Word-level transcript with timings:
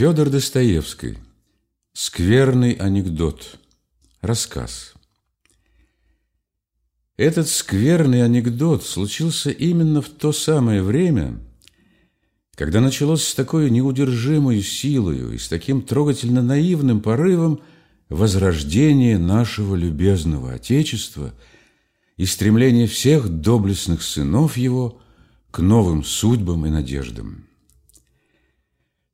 Федор 0.00 0.30
Достоевский. 0.30 1.18
Скверный 1.92 2.72
анекдот. 2.72 3.58
Рассказ. 4.22 4.94
Этот 7.18 7.50
скверный 7.50 8.24
анекдот 8.24 8.82
случился 8.82 9.50
именно 9.50 10.00
в 10.00 10.08
то 10.08 10.32
самое 10.32 10.82
время, 10.82 11.38
когда 12.54 12.80
началось 12.80 13.24
с 13.24 13.34
такой 13.34 13.68
неудержимой 13.68 14.62
силою 14.62 15.34
и 15.34 15.36
с 15.36 15.48
таким 15.48 15.82
трогательно 15.82 16.40
наивным 16.40 17.02
порывом 17.02 17.60
возрождение 18.08 19.18
нашего 19.18 19.74
любезного 19.74 20.54
Отечества 20.54 21.34
и 22.16 22.24
стремление 22.24 22.86
всех 22.86 23.28
доблестных 23.28 24.02
сынов 24.02 24.56
его 24.56 24.98
к 25.50 25.58
новым 25.58 26.04
судьбам 26.04 26.64
и 26.64 26.70
надеждам. 26.70 27.49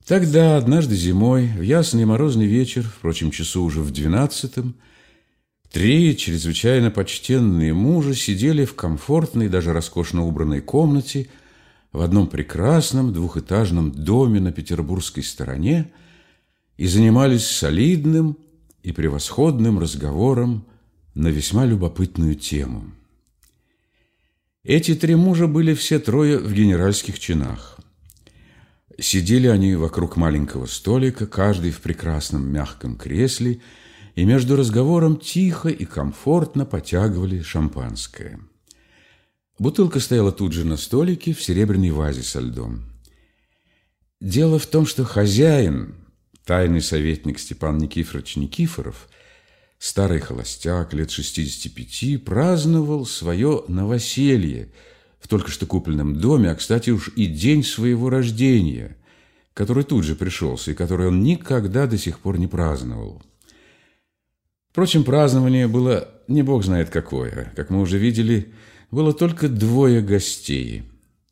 Тогда, 0.07 0.57
однажды 0.57 0.95
зимой, 0.95 1.49
в 1.49 1.63
ясный 1.63 2.05
морозный 2.05 2.47
вечер, 2.47 2.85
впрочем, 2.85 3.33
часу 3.33 3.65
уже 3.65 3.81
в 3.81 3.91
двенадцатом, 3.91 4.77
три 5.73 6.17
чрезвычайно 6.17 6.93
почтенные 6.93 7.75
мужа 7.75 8.15
сидели 8.15 8.65
в 8.65 8.77
комфортной, 8.77 9.49
даже 9.49 9.73
роскошно 9.73 10.25
убранной 10.25 10.61
комнате 10.61 11.29
в 11.91 12.01
одном 12.03 12.29
прекрасном 12.29 13.13
двухэтажном 13.13 13.91
доме 13.91 14.39
на 14.39 14.53
петербургской 14.53 15.25
стороне 15.25 15.91
и 16.77 16.87
занимались 16.87 17.45
солидным 17.45 18.39
и 18.85 18.93
превосходным 18.93 19.81
разговором 19.81 20.67
на 21.15 21.29
весьма 21.29 21.65
любопытную 21.67 22.37
тему. 22.37 22.93
Эти 24.63 24.95
три 24.95 25.17
мужа 25.17 25.49
были 25.49 25.75
все 25.75 25.99
трое 25.99 26.39
в 26.39 26.53
генеральских 26.53 27.19
чинах. 27.19 27.81
Сидели 28.99 29.47
они 29.47 29.75
вокруг 29.75 30.17
маленького 30.17 30.67
столика, 30.67 31.27
каждый 31.27 31.71
в 31.71 31.81
прекрасном 31.81 32.51
мягком 32.51 32.97
кресле, 32.97 33.61
и 34.15 34.25
между 34.25 34.57
разговором 34.57 35.19
тихо 35.19 35.69
и 35.69 35.85
комфортно 35.85 36.65
потягивали 36.65 37.43
шампанское. 37.43 38.41
Бутылка 39.59 40.01
стояла 40.01 40.33
тут 40.33 40.53
же 40.53 40.65
на 40.65 40.79
столике 40.79 41.35
в 41.35 41.43
серебряной 41.43 41.91
вазе 41.91 42.23
со 42.23 42.41
льдом. 42.41 42.85
Дело 44.21 44.59
в 44.59 44.67
том, 44.67 44.87
что 44.87 45.05
хозяин, 45.05 45.95
тайный 46.47 46.81
советник 46.81 47.39
Степан 47.39 47.77
Никифорович 47.77 48.37
Никифоров, 48.37 49.09
старый 49.79 50.21
холостяк, 50.21 50.95
лет 50.95 51.11
65, 51.11 52.25
праздновал 52.25 53.05
свое 53.05 53.63
новоселье– 53.69 54.71
только 55.27 55.51
что 55.51 55.67
купленном 55.67 56.17
доме, 56.17 56.51
а, 56.51 56.55
кстати, 56.55 56.91
уж 56.91 57.11
и 57.17 57.27
день 57.27 57.65
своего 57.65 58.11
рождения, 58.11 58.97
который 59.55 59.85
тут 59.85 60.05
же 60.05 60.15
пришелся 60.15 60.71
и 60.71 60.75
который 60.75 61.09
он 61.09 61.23
никогда 61.23 61.87
до 61.87 61.99
сих 61.99 62.21
пор 62.21 62.39
не 62.39 62.47
праздновал. 62.47 63.23
Впрочем, 64.71 65.05
празднование 65.05 65.69
было 65.69 66.09
не 66.29 66.43
бог 66.43 66.65
знает 66.65 66.91
какое. 66.91 67.53
Как 67.57 67.71
мы 67.71 67.81
уже 67.81 67.99
видели, 67.99 68.53
было 68.91 69.15
только 69.15 69.49
двое 69.49 70.03
гостей. 70.03 70.83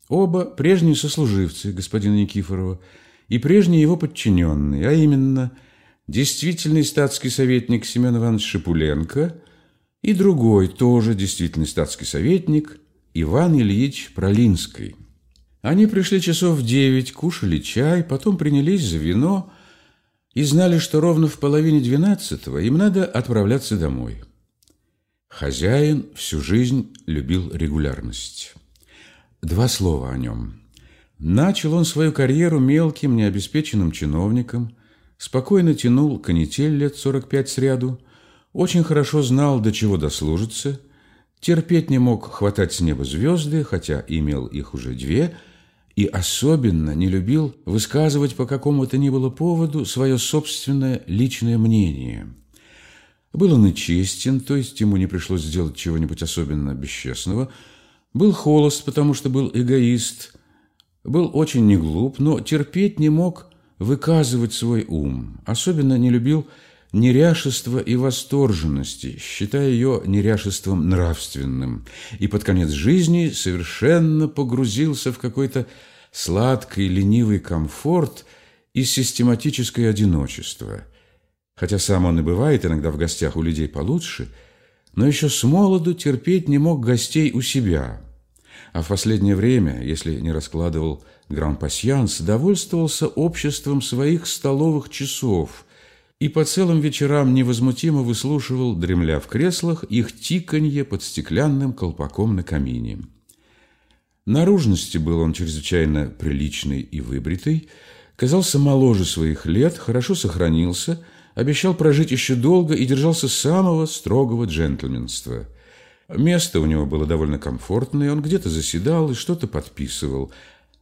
Оба 0.09 0.45
прежние 0.45 0.95
сослуживцы 0.95 1.71
господина 1.71 2.15
Никифорова 2.15 2.79
и 3.27 3.37
прежние 3.37 3.81
его 3.81 3.97
подчиненные, 3.97 4.87
а 4.87 4.93
именно 4.93 5.51
действительный 6.07 6.83
статский 6.83 7.29
советник 7.29 7.85
Семен 7.85 8.17
Иванович 8.17 8.45
Шипуленко 8.45 9.35
и 10.01 10.13
другой, 10.13 10.67
тоже 10.67 11.13
действительный 11.13 11.67
статский 11.67 12.05
советник– 12.05 12.79
Иван 13.17 13.57
Ильич 13.57 14.11
Пролинский. 14.13 14.97
Они 15.61 15.87
пришли 15.87 16.19
часов 16.19 16.59
в 16.59 16.65
девять, 16.65 17.13
кушали 17.13 17.59
чай, 17.59 18.03
потом 18.03 18.37
принялись 18.37 18.83
за 18.83 18.97
вино 18.97 19.53
и 20.33 20.43
знали, 20.43 20.79
что 20.79 20.99
ровно 20.99 21.29
в 21.29 21.39
половине 21.39 21.79
двенадцатого 21.79 22.57
им 22.57 22.77
надо 22.77 23.05
отправляться 23.05 23.77
домой. 23.77 24.21
Хозяин 25.29 26.07
всю 26.13 26.41
жизнь 26.41 26.93
любил 27.05 27.53
регулярность. 27.53 28.53
Два 29.41 29.69
слова 29.69 30.11
о 30.11 30.17
нем. 30.17 30.59
Начал 31.17 31.73
он 31.73 31.85
свою 31.85 32.11
карьеру 32.11 32.59
мелким, 32.59 33.15
необеспеченным 33.15 33.93
чиновником, 33.93 34.75
спокойно 35.17 35.73
тянул 35.73 36.19
канитель 36.19 36.75
лет 36.75 36.97
сорок 36.97 37.29
пять 37.29 37.47
сряду, 37.47 37.97
очень 38.51 38.83
хорошо 38.83 39.23
знал, 39.23 39.61
до 39.61 39.71
чего 39.71 39.95
дослужится– 39.95 40.81
Терпеть 41.45 41.91
не 41.91 41.99
мог 41.99 42.31
хватать 42.31 42.73
с 42.73 42.81
неба 42.81 43.05
звезды, 43.05 43.63
хотя 43.63 44.03
имел 44.07 44.47
их 44.47 44.73
уже 44.73 44.95
две, 44.95 45.37
и 45.95 46.07
особенно 46.07 46.95
не 46.95 47.07
любил 47.07 47.53
высказывать 47.65 48.35
по 48.35 48.47
какому-то 48.47 48.97
ни 48.97 49.09
было 49.09 49.29
поводу 49.29 49.85
свое 49.85 50.17
собственное 50.17 51.03
личное 51.05 51.59
мнение. 51.59 52.33
Был 53.31 53.53
он 53.53 53.67
и 53.67 53.75
честен, 53.75 54.39
то 54.39 54.55
есть 54.55 54.81
ему 54.81 54.97
не 54.97 55.05
пришлось 55.05 55.43
сделать 55.43 55.75
чего-нибудь 55.75 56.23
особенно 56.23 56.73
бесчестного, 56.73 57.51
был 58.11 58.31
холост, 58.31 58.83
потому 58.83 59.13
что 59.13 59.29
был 59.29 59.51
эгоист, 59.53 60.33
был 61.03 61.29
очень 61.31 61.67
неглуп, 61.67 62.17
но 62.17 62.39
терпеть 62.39 62.97
не 62.97 63.09
мог 63.09 63.51
выказывать 63.77 64.53
свой 64.53 64.83
ум, 64.87 65.41
особенно 65.45 65.95
не 65.95 66.09
любил 66.09 66.47
неряшества 66.95 67.79
и 67.79 67.95
восторженности, 67.97 69.19
считая 69.19 69.69
ее 69.69 70.01
неряшеством 70.05 70.89
нравственным, 70.89 71.85
и 72.19 72.27
под 72.27 72.45
конец 72.45 72.69
жизни 72.69 73.29
совершенно 73.29 74.29
погрузился 74.29 75.11
в 75.11 75.19
какой-то 75.19 75.67
сладкий 76.11 76.87
ленивый 76.87 77.39
комфорт 77.39 78.25
и 78.73 78.85
систематическое 78.85 79.89
одиночество. 79.89 80.85
Хотя 81.57 81.79
сам 81.79 82.05
он 82.05 82.19
и 82.19 82.23
бывает 82.23 82.65
иногда 82.65 82.91
в 82.91 82.97
гостях 82.97 83.35
у 83.35 83.41
людей 83.41 83.67
получше, 83.67 84.29
но 84.93 85.05
еще 85.05 85.27
с 85.27 85.43
молоду 85.43 85.93
терпеть 85.93 86.47
не 86.47 86.57
мог 86.57 86.79
гостей 86.79 87.31
у 87.33 87.41
себя, 87.41 88.01
а 88.71 88.81
в 88.81 88.87
последнее 88.87 89.35
время, 89.35 89.83
если 89.83 90.17
не 90.21 90.31
раскладывал 90.31 91.03
гран-пасьянс, 91.27 92.21
довольствовался 92.21 93.07
обществом 93.07 93.81
своих 93.81 94.27
столовых 94.27 94.87
часов– 94.87 95.64
и 96.25 96.27
по 96.27 96.43
целым 96.43 96.79
вечерам 96.79 97.35
невозмутимо 97.35 98.01
выслушивал, 98.01 98.75
дремля 98.75 99.19
в 99.19 99.27
креслах, 99.27 99.83
их 99.83 100.11
тиканье 100.11 100.83
под 100.83 101.03
стеклянным 101.03 101.71
колпаком 101.71 102.35
на 102.35 102.41
камине. 102.41 103.03
Наружности 104.25 104.97
был 104.97 105.19
он 105.19 105.33
чрезвычайно 105.33 106.07
приличный 106.07 106.81
и 106.81 106.99
выбритый, 106.99 107.69
казался 108.15 108.57
моложе 108.57 109.05
своих 109.05 109.45
лет, 109.45 109.77
хорошо 109.77 110.15
сохранился, 110.15 110.99
обещал 111.35 111.75
прожить 111.75 112.09
еще 112.09 112.33
долго 112.33 112.73
и 112.73 112.87
держался 112.87 113.27
самого 113.27 113.85
строгого 113.85 114.45
джентльменства. 114.45 115.45
Место 116.09 116.59
у 116.59 116.65
него 116.65 116.87
было 116.87 117.05
довольно 117.05 117.37
комфортное, 117.37 118.11
он 118.11 118.23
где-то 118.23 118.49
заседал 118.49 119.11
и 119.11 119.13
что-то 119.13 119.45
подписывал. 119.45 120.31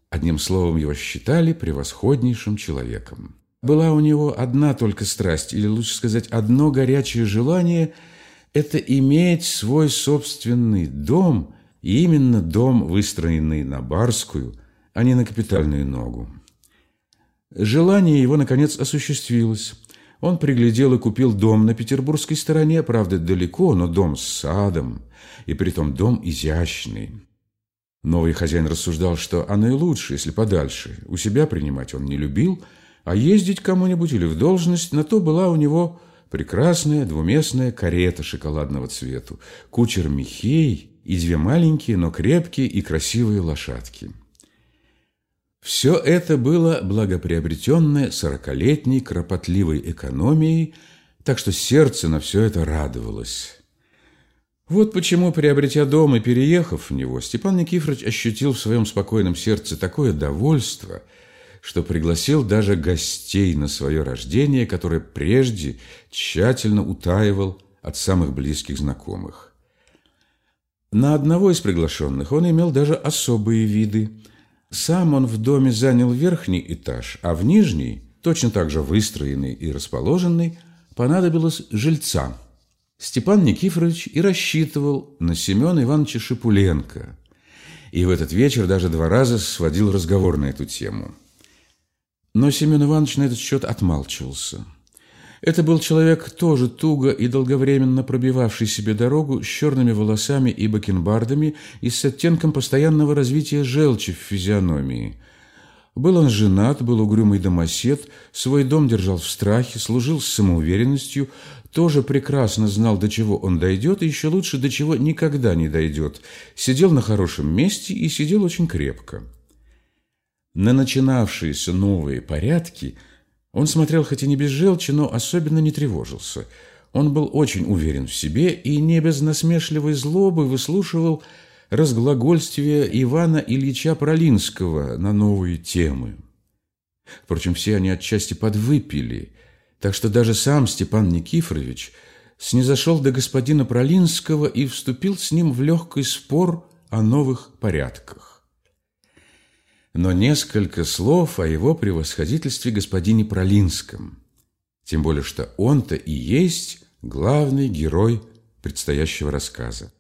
Одним 0.10 0.40
словом, 0.40 0.78
его 0.78 0.94
считали 0.94 1.52
превосходнейшим 1.52 2.56
человеком. 2.56 3.43
Была 3.64 3.94
у 3.94 4.02
него 4.02 4.38
одна 4.38 4.74
только 4.74 5.06
страсть, 5.06 5.54
или 5.54 5.68
лучше 5.68 5.96
сказать, 5.96 6.28
одно 6.28 6.70
горячее 6.70 7.26
желание– 7.26 7.94
это 8.54 8.78
иметь 8.78 9.46
свой 9.46 9.90
собственный 9.90 10.86
дом, 10.86 11.56
и 11.82 12.04
именно 12.04 12.42
дом, 12.42 12.84
выстроенный 12.84 13.64
на 13.64 13.82
барскую, 13.82 14.54
а 14.94 15.04
не 15.04 15.16
на 15.16 15.26
капитальную 15.26 15.88
ногу. 15.88 16.28
Желание 17.56 18.22
его, 18.22 18.36
наконец, 18.36 18.78
осуществилось. 18.78 19.76
Он 20.20 20.40
приглядел 20.40 20.94
и 20.94 21.00
купил 21.00 21.32
дом 21.32 21.66
на 21.66 21.74
петербургской 21.74 22.36
стороне, 22.36 22.84
правда, 22.84 23.18
далеко, 23.18 23.76
но 23.76 23.88
дом 23.88 24.18
с 24.18 24.24
садом, 24.24 25.04
и 25.46 25.54
притом 25.54 25.94
дом 25.94 26.20
изящный. 26.22 27.12
Новый 28.04 28.34
хозяин 28.34 28.68
рассуждал, 28.68 29.16
что 29.16 29.50
оно 29.50 29.70
и 29.70 29.72
лучше, 29.72 30.14
если 30.14 30.32
подальше. 30.32 31.00
У 31.06 31.16
себя 31.16 31.48
принимать 31.48 31.94
он 31.94 32.04
не 32.04 32.18
любил– 32.18 32.62
а 33.04 33.16
ездить 33.16 33.60
кому-нибудь 33.60 34.14
или 34.14 34.26
в 34.26 34.38
должность, 34.38 34.94
на 34.94 35.04
то 35.04 35.20
была 35.20 35.50
у 35.50 35.56
него 35.56 36.02
прекрасная 36.30 37.06
двуместная 37.06 37.72
карета 37.72 38.24
шоколадного 38.24 38.88
цвету, 38.88 39.40
кучер 39.70 40.08
Михей 40.08 40.92
и 41.04 41.18
две 41.18 41.38
маленькие, 41.38 41.98
но 41.98 42.12
крепкие 42.12 42.68
и 42.68 42.82
красивые 42.82 43.42
лошадки. 43.42 44.12
Все 45.62 45.96
это 45.96 46.38
было 46.38 46.82
благоприобретенное 46.84 48.12
сорокалетней 48.12 49.00
кропотливой 49.00 49.80
экономией, 49.92 50.76
так 51.24 51.38
что 51.38 51.52
сердце 51.52 52.10
на 52.10 52.20
все 52.20 52.42
это 52.42 52.66
радовалось. 52.66 53.60
Вот 54.68 54.92
почему, 54.92 55.32
приобретя 55.32 55.86
дом 55.86 56.16
и 56.16 56.20
переехав 56.20 56.90
в 56.90 56.94
него, 56.94 57.22
Степан 57.22 57.58
Никифорович 57.58 58.04
ощутил 58.04 58.54
в 58.54 58.60
своем 58.60 58.86
спокойном 58.86 59.36
сердце 59.36 59.78
такое 59.78 60.14
довольство– 60.14 61.02
что 61.64 61.82
пригласил 61.82 62.44
даже 62.44 62.76
гостей 62.76 63.56
на 63.56 63.70
свое 63.70 64.04
рождение, 64.04 64.68
которое 64.68 65.00
прежде 65.00 65.78
тщательно 66.12 66.86
утаивал 66.86 67.62
от 67.82 67.96
самых 67.96 68.34
близких 68.34 68.78
знакомых. 68.78 69.54
На 70.92 71.16
одного 71.16 71.52
из 71.52 71.62
приглашенных 71.62 72.34
он 72.34 72.50
имел 72.50 72.70
даже 72.70 72.96
особые 72.96 73.66
виды. 73.66 74.12
Сам 74.72 75.14
он 75.14 75.26
в 75.26 75.38
доме 75.38 75.72
занял 75.72 76.12
верхний 76.12 76.64
этаж, 76.68 77.18
а 77.22 77.34
в 77.34 77.46
нижний 77.46 78.04
точно 78.22 78.52
так 78.52 78.70
же 78.70 78.82
выстроенный 78.82 79.54
и 79.54 79.72
расположенный, 79.72 80.60
понадобилось 80.96 81.62
жильца. 81.72 82.38
Степан 82.98 83.46
Никифорович 83.46 84.10
и 84.12 84.20
рассчитывал 84.20 85.16
на 85.20 85.34
Семена 85.34 85.82
Ивановича 85.82 86.20
Шипуленко, 86.20 87.18
и 87.94 88.04
в 88.04 88.10
этот 88.10 88.34
вечер 88.34 88.68
даже 88.68 88.90
два 88.90 89.08
раза 89.08 89.38
сводил 89.40 89.94
разговор 89.94 90.38
на 90.38 90.48
эту 90.48 90.66
тему. 90.66 91.16
Но 92.34 92.50
Семен 92.50 92.84
Иванович 92.84 93.18
на 93.18 93.24
этот 93.24 93.38
счет 93.38 93.64
отмалчивался. 93.64 94.66
Это 95.42 95.62
был 95.62 95.78
человек, 95.80 96.32
тоже 96.32 96.68
туго 96.68 97.12
и 97.12 97.28
долговременно 97.28 98.02
пробивавший 98.02 98.66
себе 98.66 98.94
дорогу 98.94 99.44
с 99.44 99.46
черными 99.46 99.92
волосами 99.92 100.50
и 100.50 100.68
бакенбардами 100.68 101.56
и 101.82 101.90
с 101.90 102.04
оттенком 102.06 102.52
постоянного 102.52 103.14
развития 103.14 103.64
желчи 103.64 104.14
в 104.14 104.18
физиономии. 104.18 105.18
Был 105.96 106.18
он 106.18 106.30
женат, 106.30 106.82
был 106.82 107.02
угрюмый 107.02 107.38
домосед, 107.38 108.08
свой 108.32 108.64
дом 108.64 108.88
держал 108.88 109.18
в 109.18 109.28
страхе, 109.28 109.78
служил 109.78 110.20
с 110.20 110.26
самоуверенностью, 110.26 111.30
тоже 111.72 112.02
прекрасно 112.02 112.68
знал, 112.68 112.98
до 112.98 113.10
чего 113.10 113.38
он 113.38 113.60
дойдет, 113.60 114.02
и 114.02 114.08
еще 114.08 114.30
лучше, 114.30 114.58
до 114.58 114.72
чего 114.72 114.96
никогда 114.96 115.54
не 115.54 115.70
дойдет. 115.70 116.22
Сидел 116.56 116.90
на 116.90 117.02
хорошем 117.02 117.54
месте 117.54 117.94
и 117.94 118.10
сидел 118.10 118.44
очень 118.44 118.66
крепко. 118.66 119.22
На 120.54 120.74
начинавшиеся 120.74 121.74
новые 121.74 122.22
порядки– 122.22 122.98
он 123.54 123.68
смотрел 123.68 124.04
хоть 124.04 124.24
и 124.24 124.28
не 124.28 124.36
без 124.36 124.50
желчи, 124.50 124.92
но 124.92 125.14
особенно 125.14 125.60
не 125.60 125.72
тревожился. 125.72 126.48
Он 126.92 127.14
был 127.14 127.30
очень 127.32 127.66
уверен 127.72 128.08
в 128.08 128.14
себе 128.14 128.52
и 128.52 128.78
не 128.78 129.00
без 129.00 129.22
насмешливой 129.22 129.94
злобы 129.94 130.48
выслушивал 130.48 131.24
разглагольствие 131.70 132.90
Ивана 133.02 133.38
Ильича 133.38 133.96
Пролинского 133.96 134.98
на 134.98 135.14
новые 135.14 135.58
темы. 135.58 136.18
Впрочем, 137.24 137.54
все 137.54 137.76
они 137.78 137.90
отчасти 137.90 138.34
подвыпили, 138.34 139.34
так 139.80 139.94
что 139.94 140.10
даже 140.10 140.34
сам 140.34 140.68
Степан 140.68 141.10
Никифорович 141.10 141.92
снизошел 142.38 143.00
до 143.00 143.12
господина 143.12 143.66
Пролинского 143.66 144.46
и 144.46 144.66
вступил 144.66 145.18
с 145.18 145.32
ним 145.32 145.52
в 145.52 145.62
легкий 145.62 146.04
спор 146.04 146.68
о 146.90 147.02
новых 147.02 147.52
порядках 147.60 148.33
но 149.94 150.12
несколько 150.12 150.86
слов 150.86 151.40
о 151.40 151.48
его 151.48 151.76
превосходительстве 151.76 152.72
господине 152.72 153.26
Пролинском, 153.26 154.20
тем 154.84 155.04
более 155.04 155.24
что 155.24 155.54
он-то 155.58 155.96
и 155.96 156.12
есть 156.12 156.80
главный 157.02 157.68
герой 157.68 158.22
предстоящего 158.62 159.32
рассказа. 159.32 159.92